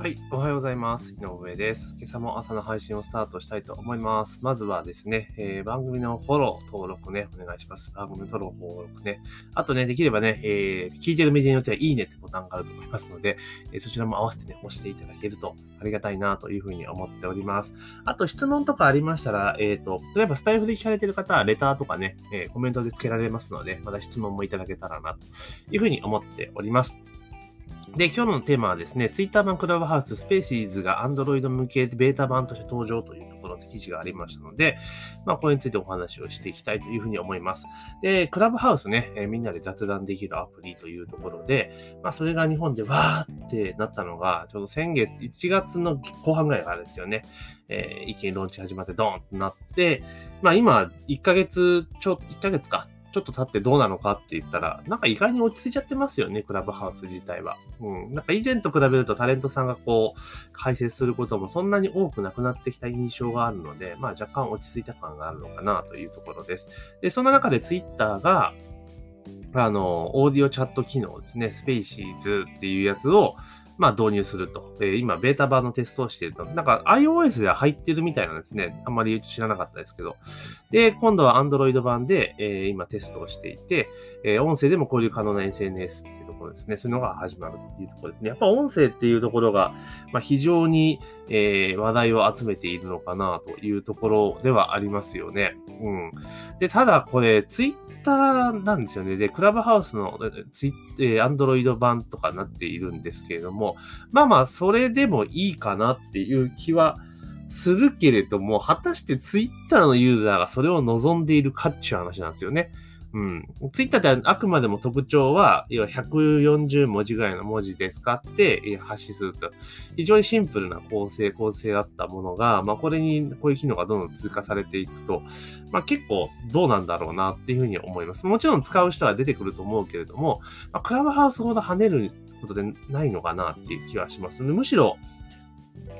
[0.00, 1.12] はい、おはようございます。
[1.12, 1.94] 井上です。
[1.98, 4.38] 今朝も朝の配信をスタートしたいと思います。
[4.40, 7.92] まずはですね、えー番組のフォロー、登録ね、お願いします。
[7.92, 9.20] 番組の登録、登録ね。
[9.54, 13.36] あとね、できればね、えー聞いてるメディアによっては、いいねってボタンがあると思いますので、
[13.72, 17.74] えーそちらも合わせてね、押していただけるとありがたいなというふうに思っております。
[18.06, 26.98] あと、質問とかありましたら、えっ、と、例えばスタイフで聞かれてる方は、レターとかね、えコメントでつけられますので、また質問もいただけたらな、というふうに思っております。
[27.96, 34.78] で、今日のテーマはですね、Twitter 版クラブハウススペーシーズが Android 向けベータ版として登場というところで記事がありましたので、
[35.26, 37.66] まあ、これについてお話をしていきたいというふうに思います。
[38.00, 47.22] で、クラブハウスね、えみんなで雑談できるアプリというところで、まあ、それが日本でわーってなったのが、ちょうど先月、1月の後半ぐらいからですよね。
[47.68, 50.02] えー一気にローンチ始まってドーンとなって、
[50.42, 57.56] まあ今、1ヶ月ちょ、1ヶ月か、ちょっと経ってどうなのかって言ったら、なんか意外に落ち着いちゃってますよね、クラブハウス自体は。
[57.80, 58.14] うん。
[58.14, 60.20] なんか以前と比べるとタレントさんがこう、
[60.52, 66.68] 解説することもそんなに多くなくなってきた印象があるので、まあ若干落ち着いた感があるのかなというところです。
[67.02, 68.54] で、そんな中でツイッターが、
[69.54, 73.36] あの、オーディオチャット機能ですね、スペーシーズっていうやつを、
[73.80, 74.74] まあ導入すると。
[74.82, 76.44] えー今、ベータ版のテストをしていると。
[76.44, 78.82] なんか iOS では入ってるみたいなんですね。
[78.84, 80.16] あんまり知らなかったですけど。
[80.70, 83.88] で、今度は Android 版で、えー今テストをしていて、
[84.22, 86.76] えー音声でも交流可能な SNS っころですね。
[86.76, 88.28] そういうのが始まるというところですね。
[88.28, 89.72] やっぱ音声っていうところが、
[90.12, 95.56] まあ、非常に、えー話題を集めているのかなというところではありますよね。
[95.80, 96.12] うん。
[96.58, 99.16] で、ただこれ、ツイッターなんですよね。
[99.16, 100.18] で、クラブハウスの
[100.52, 103.76] ツイえー、Android 版とかなっているんですけれども、
[104.10, 106.98] まあまあ、それでもいいかなっていう気は
[107.48, 112.70] するけれども、果たしてツイッターのユーザーがそれを望んでいるかっていう話なんですよね。
[113.12, 113.48] うん。
[113.72, 119.50] ツイッターってあくまでも特徴は、要は140文字ぐらいの文字で使って発信すると。
[119.96, 125.22] 非常にシンプルな構成、構成だったものが、まあこれにこういう機能がどんどん追加されていくと、
[125.72, 128.26] まあ結構どうなんだろうなっていうふうに思います。
[128.26, 130.40] もちろん使う人は出てくると思うけれども、
[130.72, 134.42] まあ、クラブハウスほど跳ねることでないのかなっていう気はします。
[134.44, 134.96] むしろ、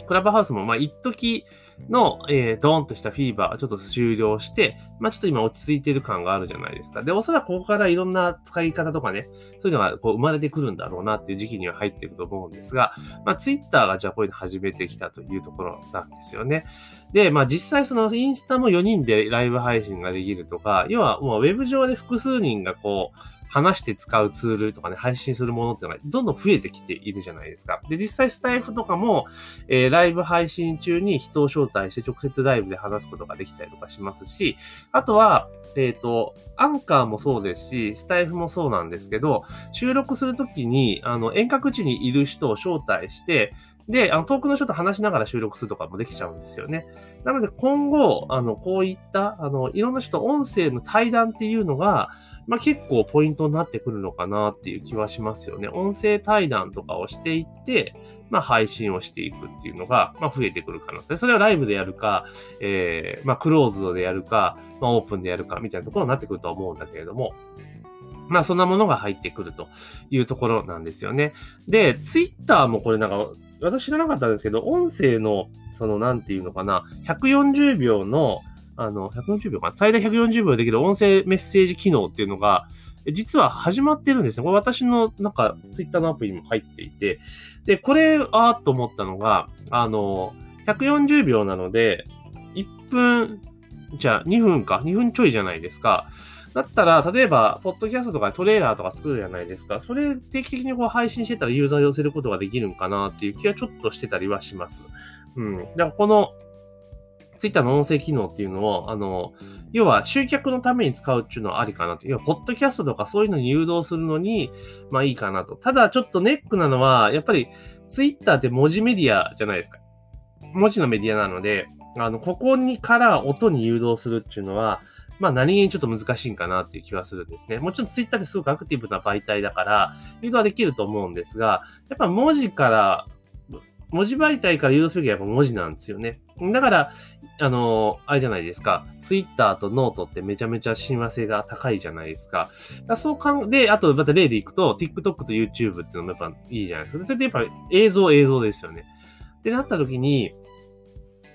[0.06, 1.44] クラブハウスも、まあ、一時
[1.88, 7.02] の、えー、ドーンとしたフィーバーちょっと終了して、まあ、ちょっと今落ち着いてる感があるじゃないですか。
[7.02, 16.66] で、おそらくここからいろんな使い方とかね、そういうのがこう生まれてくるんだろうなっていう時期には入っていくと思うんですが、まあ、ツイッターがじゃあこういうの始めてきたというところなんですよね。
[17.12, 27.82] で、まあ、実際そのインスタも4人でライブ配信ができるとか、要はもうウェブ上で複数人がこう、話して使うツールとかね、配信するものっていうのがどんどん増えてきているじゃないですか。
[27.88, 29.26] で、実際スタイフとかも、
[29.68, 34.56] えーライブ配信中に人を招待して直接ライブで話すことができたりとかしますし、
[34.92, 43.54] あとは、えっ、と、アンカーもそうですし、スタイフもそうなんですけど、収録するときに、あの、遠隔地にいる人を招待して、
[43.88, 46.86] で、あの、遠くの人と話しながら収録するとかもできちゃうんですよね。
[47.24, 52.10] なので今後、あの、こういった、あの、いろんな人音声の対談っていうのが、
[52.46, 55.68] まあ、結構ポイントになってくるのかなっていう気はしますよね。
[55.68, 57.94] 音声対談とかをしていって、
[58.30, 61.16] まあ、配信をしていくっていうのが、まあ、増えてくる可能性。
[61.16, 62.24] それをライブでやるか、
[62.60, 67.34] えー、まあ、クローズドでやるか、まあ、オープンでやるか、みたいなところになってくるとは思うんだけれども、
[68.28, 69.68] まあ、そんなものが入ってくると
[70.10, 71.34] いうところなんですよね。
[71.66, 73.28] で、ツイッターもこれなんか、
[73.62, 78.40] 私知らなかったんですけど、音声の、その、なんていうのかな、140秒の、
[78.76, 82.66] あの、140秒かな最大140秒できる音声メッセージ機能っていうのが、
[83.12, 84.44] 実は始まってるんですね。
[84.44, 87.18] これ私のなんかツイッターのアプリにも入っていて、
[87.64, 90.34] で、これ、あーっと思ったのが、あの、
[90.66, 92.04] 140秒なので、
[92.54, 93.40] 1分、
[93.98, 96.06] じゃあ2分か、2分ちょいじゃないですか。
[96.54, 99.80] だったら、例えば、ポッドキャストとかトレーラーとか作るじゃないですか。
[99.80, 104.82] それ定期的にこう配信してたらユーザー寄せることができるんかなっていう気はちょっとしてたりはします。
[105.36, 105.58] うん。
[105.58, 106.32] だからこの、
[107.38, 109.32] ツイッターの音声機能っていうのを、あの、
[109.72, 112.08] 要は集客のために使うっていうのはありかなと。
[112.08, 114.50] 要は、ポッドキャストとかそういうのに誘導するのに、
[114.90, 115.54] まあいいかなと。
[115.54, 117.48] ただ、ちょっとネックなのは、やっぱり、
[117.88, 119.78] ツイッターって文字メディアじゃないですか。
[120.52, 124.82] 文字のメディアなので、あの、ここにから音に誘導するっていうのは、
[125.20, 127.58] まあ何気にちょっと難しいんかなっていう気はするんですね。
[127.58, 133.06] もちろんツイッターってすごくアクティブな媒体だから、誘導はできると思うんですが、やっぱ文字から、
[133.90, 136.20] 文字媒体から誘導すべきはやっぱ文字なんですよね。
[136.52, 136.92] だから、
[137.38, 138.86] あの、あれじゃないですか。
[139.02, 142.50] ツイッターとノートってめちゃめちゃ親和性が高いじゃないですか。
[142.82, 147.04] だかそうかん、で、あとまた例でいくと、TikTok と YouTube っていうのもやっぱいいじゃないですか。
[147.04, 148.84] それでやっぱ映像映像ですよね。
[149.40, 150.32] ってなった時に、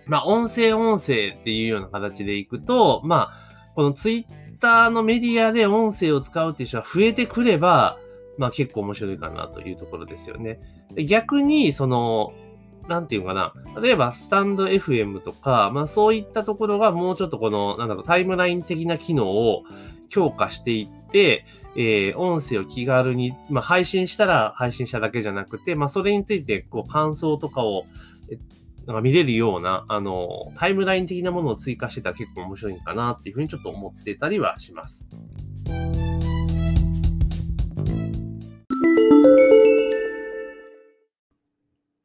[0.05, 3.44] まあ音声音声っていうような形でいくと、まあ、
[3.75, 7.97] このツイッターのメディアで音声を使うっていう人が増えてくれば、
[8.37, 10.59] まあ結構面白いかなというところですよね。
[11.05, 12.33] 逆に、その、
[12.87, 19.63] なんていうかな、例えばスタンド FM とか、まあそういったところがもうちょっとこの、なんだろう、タイムライン的な機能を
[20.09, 21.45] 強化していって、
[21.75, 27.85] えー、音声を気軽に、まあ配信したら配信しただけじゃなくて、まあそれについてこう感想とかを、
[28.85, 35.09] なんか見れるような、あの、タイムライン的なものを追加してたら結構面白いかなっていうふうにちょっと思ってたりはします。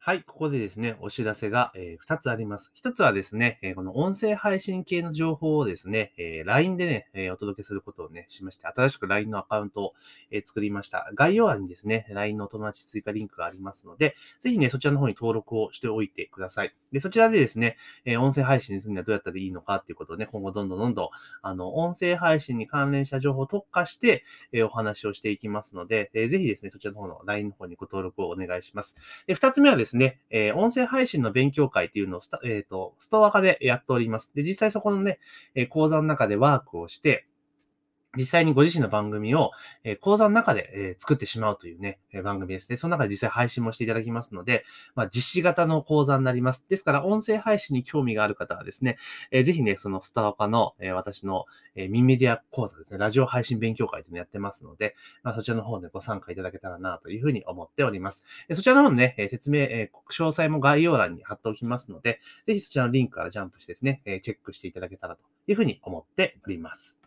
[0.02, 2.72] はい、ここでですね、お知らせが、え、2つあります。
[2.82, 9.92] 1つはですね、え、この音声配信系の情報をですね、え、LINE でね、えお届けすることをね、しまして、新しく LINE のアカウントを、
[10.30, 11.10] え作りました。
[11.14, 16.74] 概要欄にですね、LINE のお友達追加リンクがありますので、ぜひね、そちらの方に登録をしておいてください。
[16.92, 17.76] で、そちらでですね、
[18.06, 21.08] え音声配信にするにはどうやったらいいのかっていうことをね、今後どんどんどんどん、
[21.42, 28.96] あの、音声配信に関連した情報を特化して、えお話をしていきますので、えぜひですね、そちらの方の LINE の方にご登録をお願いします。
[29.26, 34.30] で、2つ目はですね、ですねえ音声配信の勉強会っていうのをスタ、えっ、ー、と、ストア化でやっております。
[34.34, 35.18] で、実際そこのね、
[35.54, 37.26] え講座の中でワークをして、
[38.16, 39.52] 実際にご自身の番組を、
[39.84, 42.76] え、講座の中で、え、作ってしまうというね、え、番組ですね。
[42.76, 44.64] その中で実際配信もしていただきますので、
[44.96, 46.64] まあ、実施型の講座になります。
[46.68, 48.98] ですから、音声配信に興味がある方はですね、
[49.30, 51.44] えー、ぜひね、そのスターパの、え、私の、
[51.76, 58.24] え、ミンメディア講座ですね、ラジオ配信勉強会というのをやってますので、まあ、そちらの方でご参加いただけたらなというふうに思っております。
[58.48, 66.98] え、そちらの方のね、え、説明、え、詳細も概要欄に貼っておきますので、ぜひそちらのリンクからジャンプしてですね、え、チェックしていただけたらというふうに思っております。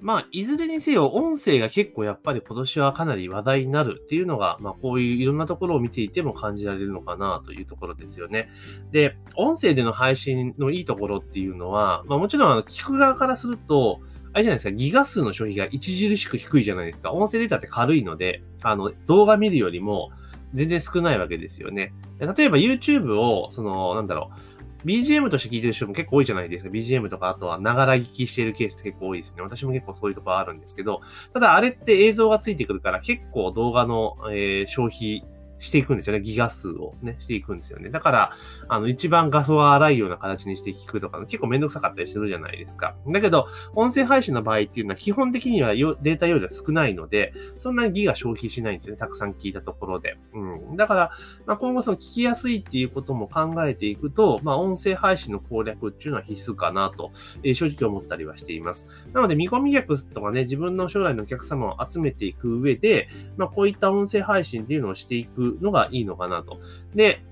[0.00, 8.48] まあ、いずれにせよ、音声が結構やっぱり今年はかなり話題になるっていうのが、まあ、こういういろんなところを見ていても感じられるのかなというところですよね。
[8.92, 14.00] で、音声での配信のいいところっていうのは、まあ、もちろん、あの聞く側からすると、
[14.32, 17.12] あれじゃないですか、ギガ数の消費が著しく低いじゃないですか。
[17.12, 20.10] 音声データって軽いので、あの、動画見るよりも
[20.54, 21.92] 全然少ないわけですよね。
[22.18, 24.49] 例えば YouTube を、その、なんだろう、
[24.84, 26.70] BGM として聞いてる人も結構多いじゃないですか。
[26.70, 29.42] BGM とか、あとは、ながら聞きしてるケースって結構多いですよね。
[29.42, 31.00] 私も結構そういうとこあるんですけど、
[31.32, 35.24] ただあれって映像がついてくるから結構動画の、えー、消費
[35.60, 36.22] していくんですよね。
[36.22, 37.90] ギガ数をね、していくんですよね。
[37.90, 38.36] だから、
[38.68, 42.96] あの、一番画像が荒いような形にして聞くとか、結構めんどくさかったりするじゃないですか。
[43.06, 48.98] だけど、音声配信の場合っていうのは基本的にはデータ容量少ないので、そんなにギガ消費しないんですよね。
[48.98, 50.18] たくさん聞いたところで。
[50.32, 50.76] うん。
[50.76, 51.10] だから、
[51.44, 58.86] まあ、今後その聞きやすいっていうことも考えていくと、まあ、音声配信の攻略っていうのは必須かなと、えー、正直思ったりはしています。
[59.12, 66.60] なので、見込み客とかね、自分の将来のお客様を集めていく上で、まあ、こういった音声配信っていうのをしていくのがいいのかなと。
[66.94, 67.22] で、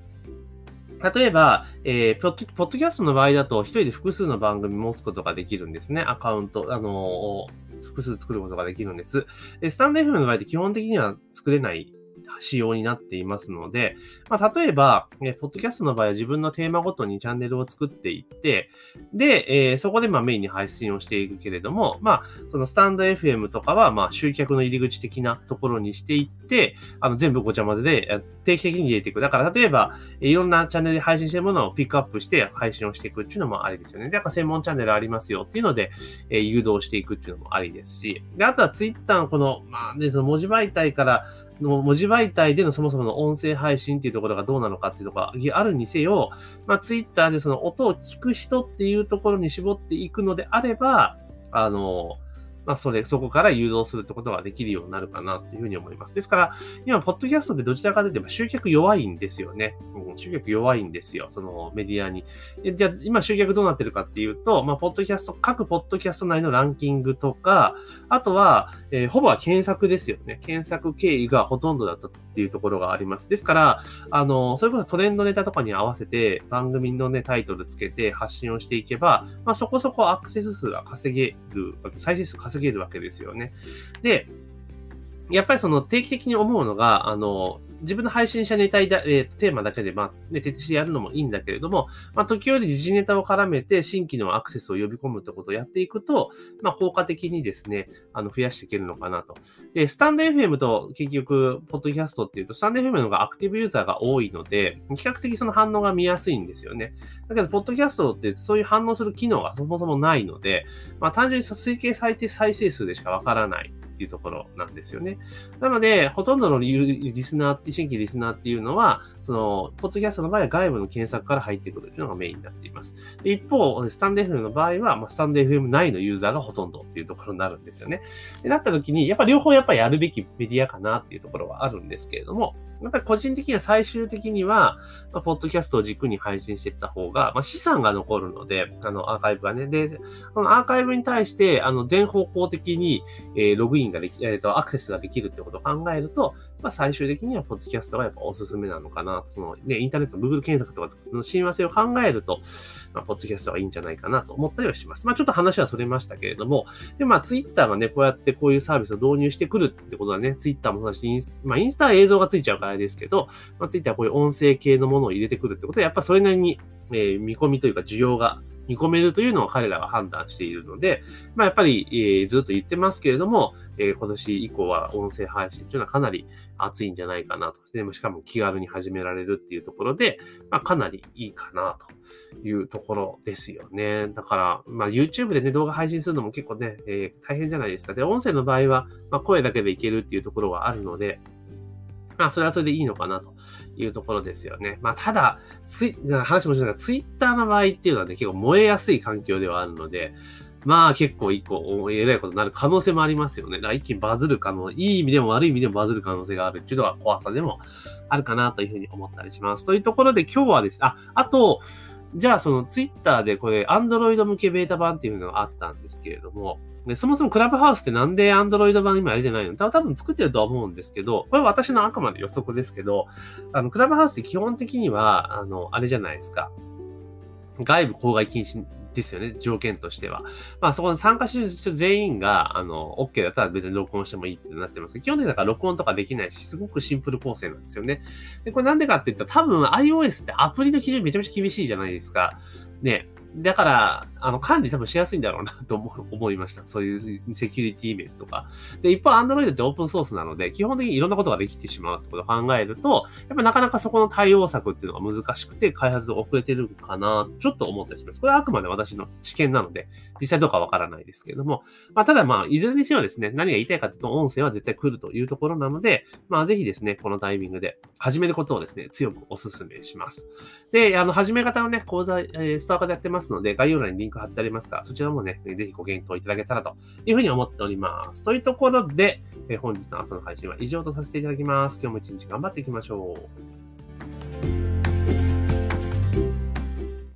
[1.14, 6.02] 例えば、えー、ポッド、ポッドキャストの場合だと、一人で複数の番組持つことができるんですね。
[6.02, 9.26] アカウント、あのー、複数作ることができるんです。
[9.60, 11.92] で、スタンド FM の場合って基本的には作れない
[12.40, 13.96] 仕様になっていますので、
[14.28, 18.70] まあ、例えば、えポッドキャストの場合は自分のテーマごとにチャンネルを作っていって、
[19.12, 29.20] で、えー、そこでまメインに配信をしていくけれども、まあ、そのスタンド FM とかは、まあ、集客の入り口的なところにしていって、あの、全部ごちゃ混ぜで定期的に入れていく。
[29.20, 34.10] だから、例えば、いろんなチャンネルで配信してるものをピックアップして配信をしていくっていうのもありですよね。
[34.10, 35.90] だから、専門チャンネルありますよっていうので、
[36.30, 41.26] え、誘導していくっていうのもありですし、で、あとはツイッターのこの、まあね、その文字媒体から
[41.60, 46.30] の文字媒体でのそもそもの音声配信っていうところがどうなのかっていうところがあるにせよ、
[46.66, 51.18] まあ、ツイッターでその音を聞く人っていうところに絞っていくのであれば、
[51.50, 52.18] あの、
[52.68, 56.14] まあ、それ、そこから誘導するってことができるようになるかなというふうに思います。
[56.14, 56.52] ですから、
[56.84, 59.74] 今、ポッドキャストってどちらかというと、集客弱いんですよね。
[59.94, 61.28] うん、集客弱いんですよ。
[61.30, 62.26] そのメディアに。
[62.74, 67.74] じゃあ、今集客どうなってるかっていうと、まあ、ポッドキャスト、各ポッドキャスト内のランキングとか、
[68.10, 70.38] あとは、えー、ほぼは検索ですよね。
[70.42, 73.30] 検索経緯がほとんどだったっていうところがあります。
[73.30, 83.52] ですから、あの、それこそトレンドネタとかに合わせて、番組のね、タイトルつけて発信をしていけば、まあ、そこそこアクセス数が稼げる、再生数稼げるわけですよね。
[84.02, 84.26] で、
[85.30, 96.30] やっぱりその定期的に思うのが、あの、自分の配信者ネタだ、えー、テーマだけで、まあ、ね、徹底してやるのもいいんだけれども、まあ、時折時事ネタを絡めて新規のアクセスを呼び込むってことをやっていくと、
[96.62, 99.36] まあ、効果的にですね、あの、増やしていけるのかなと。
[99.74, 106.94] で、スタンド FM と結局、ポッドキャストっていうと、スタンド FM の方がアクティブユーザーが多いので、比較的その反応が見やすいんですよね。
[107.28, 110.66] だけど、ポッドキャストってそういう反応する機能がそもそもないので、
[111.00, 113.72] まあ、単純に推計最低再生数でしかわからない。
[113.98, 115.18] っていうところなんですよね。
[115.58, 122.94] なので、ほとんどのリスナーって、新規リスナーっていうのは、その、ポッドキャストの場合は外部の検索から入ってくるっていうのがメインになっています。
[123.24, 128.02] で一方、スタンド FM の場合は、まあ、スタンド FM 内のユーザーがほとんどっていうところになるんですよね。
[128.44, 134.78] で、なった時に、やっぱ両方やっぱやるべきメディアかなっていうところはあるんですけれども、やっぱり個人的には最終的には、
[135.12, 139.66] まあ、ポッドキャストを軸に配信していった方が、まあ、資産が残るので、あの、アーカイブはね。
[139.66, 139.98] で、
[140.34, 143.02] このアーカイブに対して、あの、全方向的に、
[143.36, 149.24] えー、ログインができ、えっ、ー、と、アクセスができるってことを考えると、まあ、最終的には、ポッドキャストがやっぱおすすめなのかな。
[149.26, 152.40] その、ね、インターネットの Google 検索とかの親和性を考えると、
[152.92, 155.06] まあ、ポッドキャストがいいんじゃないかなと思ったりはします。
[155.06, 156.66] まあ、ちょっと話はそれましたけれども、
[156.98, 166.60] で、まあ、Twitter がね、こうやってこういうサービスを導入してくるってことはね、Twitter もそうだし、インスまあ、インスタは映像がついちゃうからですけど、まあ、Twitter はこういう音声系のものを入れてくるってことは、やっぱそれなりに、
[166.92, 171.02] えー、見込みというか需要が見込めるというのを彼らは判断しているので、
[171.34, 176.26] まあ、やっぱり、えー、ずっと言ってますけれども、えー、今年以降は音声配信というのはかなり
[176.58, 177.54] 熱いんじゃないかなと。
[177.72, 180.18] でもしかも気軽に始められるっていうところで、
[180.50, 184.08] まあ、かなりいいかなというところですよね。
[184.08, 187.94] だから、まあ、YouTube でね、動画配信するのも結構ね、えー、大変じゃないですか。
[187.94, 191.20] で、音声の場合は、まあ、声だけでいけるっていうところはあるので、
[192.18, 193.34] まあ、それはそれでいいのかなと
[193.76, 194.78] いうところですよね。
[194.82, 200.12] まあ、ただ、ツイ話もしなが、ツイッターの場合っていうのはね、結構燃えやすい環境ではあるので、
[200.64, 203.58] まあ結構一個、えらいことになる可能性もありますよね。
[203.58, 207.60] だから一気にバズる可能、いい意味でも悪い意味でもバズる可能性があるっていうのは怖さでも
[208.08, 209.64] あるかなというふうに思ったりします。
[209.64, 211.60] というところで今日はですね、あ、あと、
[212.14, 219.56] じゃあそのツイッターでこれ、アンドロイド向けベータ版っていうのがあったんですけれども、でそもそもクラブハウスってなんでアンドロイド版今やれてないの？
[219.56, 223.06] 多分作ってるとは思うんですけど、これは私のあくまで予測ですけど、
[223.52, 226.50] あの、クラブハウスって基本的には、あの、あれじゃないですか。
[227.60, 228.64] 外部公害禁止
[229.02, 230.22] ですよね、条件としては。
[230.60, 238.02] まあそこの参加者全員が、あの、OK だったら別に録音してもいいってなってます基本的にだから録音とかできないし、すごくシンプル構成なんですよね。
[238.44, 242.38] で、これなんでかって言ったら多分 iOS ってアプリの基準めちゃめちゃ厳しいじゃないですか。
[242.82, 243.08] ね。
[243.36, 246.64] だから、あの、管理多分しやすいんだろうなと思いました。
[246.64, 248.46] そういうセキュリティ面とか。
[248.82, 258.20] で、一方、Android ってオープンソースなので、基本的にいろんなことができてしまうってことを考えると、やっぱなかなかそこの対応策っていうのが難しくて、開発遅れてるかな、ちょっと思ったりします。
[258.20, 259.88] これはあくまで私の知見なので、
[260.20, 261.62] 実際どうかわからないですけれども、
[261.94, 270.24] まあ、ただまあ、いずれにせよですね、何が言いたいかというと、音声は絶対来るというところなので、まあ、ぜひですね、このタイミングで始めることをですね、強くお勧めします。
[270.72, 278.24] で、あの、始め方のね、講座、えー、スタートでやってますので、概要欄にンク貼ってありますから、そちらもね、ぜひご検討いただけたらというふうに思っております。
[278.24, 281.80] というところで、えー、本日の朝の配信は以上とさせていただきます。
[281.82, 283.16] 今日も一日頑張っていきましょ
[284.64, 284.67] う。